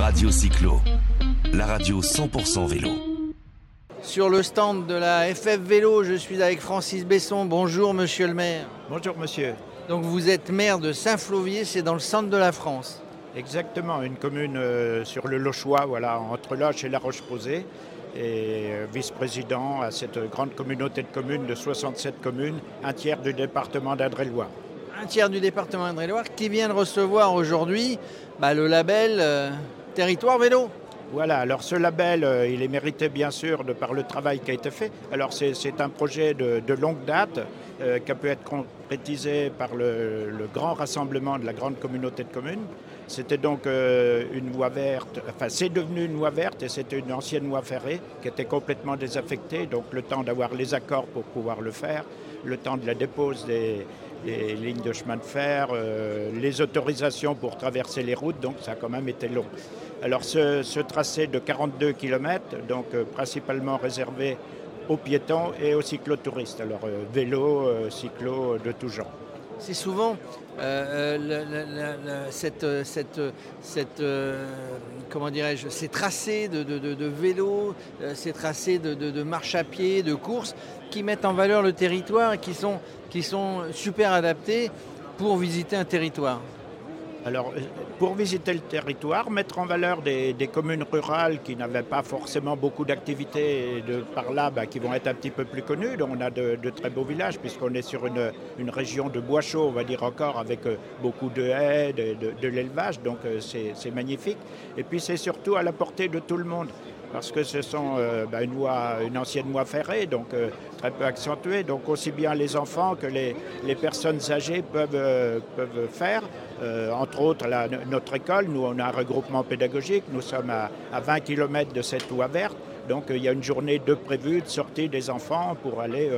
[0.00, 0.80] Radio Cyclo,
[1.52, 2.90] la radio 100% vélo.
[4.02, 7.44] Sur le stand de la FF Vélo, je suis avec Francis Besson.
[7.44, 8.66] Bonjour monsieur le maire.
[8.90, 9.54] Bonjour monsieur.
[9.88, 13.02] Donc vous êtes maire de Saint-Flovier, c'est dans le centre de la France.
[13.36, 17.64] Exactement, une commune euh, sur le Lochois, voilà, entre Loche et La Roche-Posay,
[18.16, 23.32] et euh, vice-président à cette grande communauté de communes de 67 communes, un tiers du
[23.32, 24.48] département d'Indre-et-Loire.
[25.00, 27.98] Un tiers du département d'Indre-et-Loire qui vient de recevoir aujourd'hui
[28.38, 29.50] bah, le label euh,
[29.94, 30.70] Territoire Vélo.
[31.12, 34.54] Voilà, alors ce label, euh, il est mérité bien sûr par le travail qui a
[34.54, 34.90] été fait.
[35.12, 37.38] Alors c'est un projet de, longue date
[37.80, 42.30] euh, qui a pu être concrétisé par le, grand rassemblement de la grande communauté de
[42.30, 42.64] communes.
[43.06, 47.12] C'était donc euh, une voie verte, enfin c'est devenu une voie verte et c'était une
[47.12, 51.60] ancienne voie ferrée qui était complètement désaffectée, donc le temps d'avoir les accords pour pouvoir
[51.60, 52.04] le faire,
[52.44, 53.86] le temps de la dépose des,
[54.26, 55.68] lignes de chemin de fer,
[56.32, 59.44] les autorisations pour traverser les routes, donc ça a quand même été long.
[60.02, 64.36] Alors ce, tracé de 42 km, donc euh, principalement réservé
[64.88, 69.10] aux piétons et aux cyclotouristes, alors euh, vélo, euh, cyclo de tout genre.
[69.58, 70.16] C'est souvent
[72.30, 73.20] cette, cette,
[73.62, 74.02] cette,
[75.10, 77.74] comment dirais-je, ces tracés de, de, de- vélo,
[78.14, 80.54] ces tracés de, de- de marche à pied, de course,
[80.90, 82.78] qui mettent en valeur le territoire et qui sont,
[83.10, 84.70] qui sont super adaptés
[85.18, 86.40] pour visiter un territoire.
[87.26, 87.60] Alors, euh,
[87.98, 92.84] pour visiter le territoire, mettre en valeur des, communes rurales qui n'avaient pas forcément beaucoup
[92.84, 93.82] d'activités
[94.14, 95.96] par là bah, qui vont être un petit peu plus connues.
[95.96, 98.30] Donc, on a de, très beaux villages puisqu'on est sur une,
[98.70, 103.00] région de bois chaud, on va dire encore, avec euh, beaucoup de haies, de, l'élevage.
[103.00, 104.38] Donc, euh, c'est magnifique.
[104.76, 106.68] Et puis, c'est surtout à la portée de tout le monde
[107.14, 110.48] parce que ce sont euh, bah, une, voie, une ancienne voie ferrée, donc euh,
[110.78, 111.62] très peu accentuée.
[111.62, 113.36] Donc aussi bien les enfants que les,
[113.76, 116.22] personnes âgées peuvent, euh, peuvent faire.
[116.92, 117.46] Entre autres,
[117.88, 121.82] notre école, nous on a un regroupement pédagogique, nous sommes à, à 20 km de
[121.82, 122.56] cette voie verte.
[122.88, 126.10] Donc il y a une journée de prévue de sortie des enfants pour aller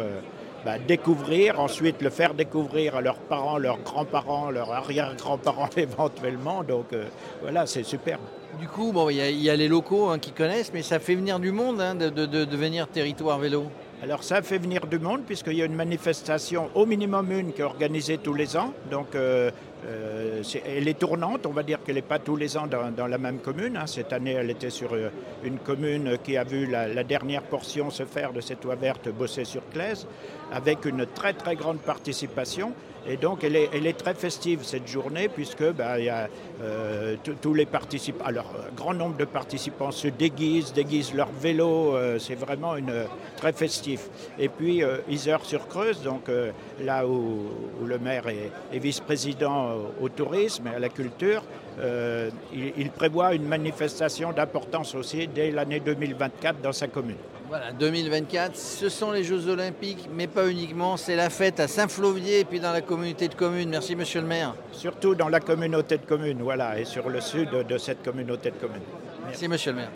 [0.66, 6.62] bah, découvrir, ensuite le faire découvrir à leurs parents, leurs grands-parents, leurs arrière-grands-parents éventuellement.
[6.64, 7.04] Donc euh,
[7.40, 8.20] voilà, c'est superbe.
[8.60, 10.82] Du coup, bon, il y, a- il y a les locaux hein, qui connaissent, mais
[10.82, 13.64] ça fait venir du monde hein, de, de- de devenir territoire vélo.
[14.02, 17.62] Alors ça fait venir du monde puisqu'il y a une manifestation, au minimum une, qui
[17.62, 18.74] est organisée tous les ans.
[18.90, 19.50] Donc euh,
[19.86, 23.18] euh, elle est tournante, on va dire qu'elle n'est pas tous les ans dans, la
[23.18, 23.78] même commune.
[23.78, 23.86] hein.
[23.86, 25.08] Cette année, elle était sur euh,
[25.44, 29.44] une commune qui a vu la, dernière portion se faire de cette voie verte bosser
[29.44, 30.06] sur Claise,
[30.52, 32.72] avec une très très grande participation.
[33.08, 36.28] Et donc elle est, très festive cette journée puisque a
[36.62, 41.94] euh, tous- les participants, alors un grand nombre de participants se déguisent, déguisent leur vélo,
[41.94, 43.06] euh, c'est vraiment une,
[43.36, 44.08] très festif.
[44.38, 46.50] Et puis euh, Isère-sur-Creuse, donc euh,
[46.80, 47.50] là où,
[47.84, 51.42] le maire est, vice-président au, tourisme et à la culture,
[51.78, 57.16] euh, il prévoit une manifestation d'importance aussi dès l'année 2024 dans sa commune.
[57.48, 60.96] Voilà, 2024, ce sont les Jeux Olympiques, mais pas uniquement.
[60.96, 63.68] C'est la fête à Saint-Flovier et puis dans la communauté de communes.
[63.68, 64.54] Merci, monsieur le maire.
[64.72, 68.56] Surtout dans la communauté de communes, voilà, et sur le sud de cette communauté de
[68.56, 68.82] communes.
[69.24, 69.90] Merci, monsieur le maire.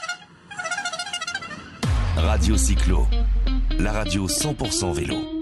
[2.16, 3.06] Radio Cyclo,
[3.78, 5.39] la radio 100% vélo.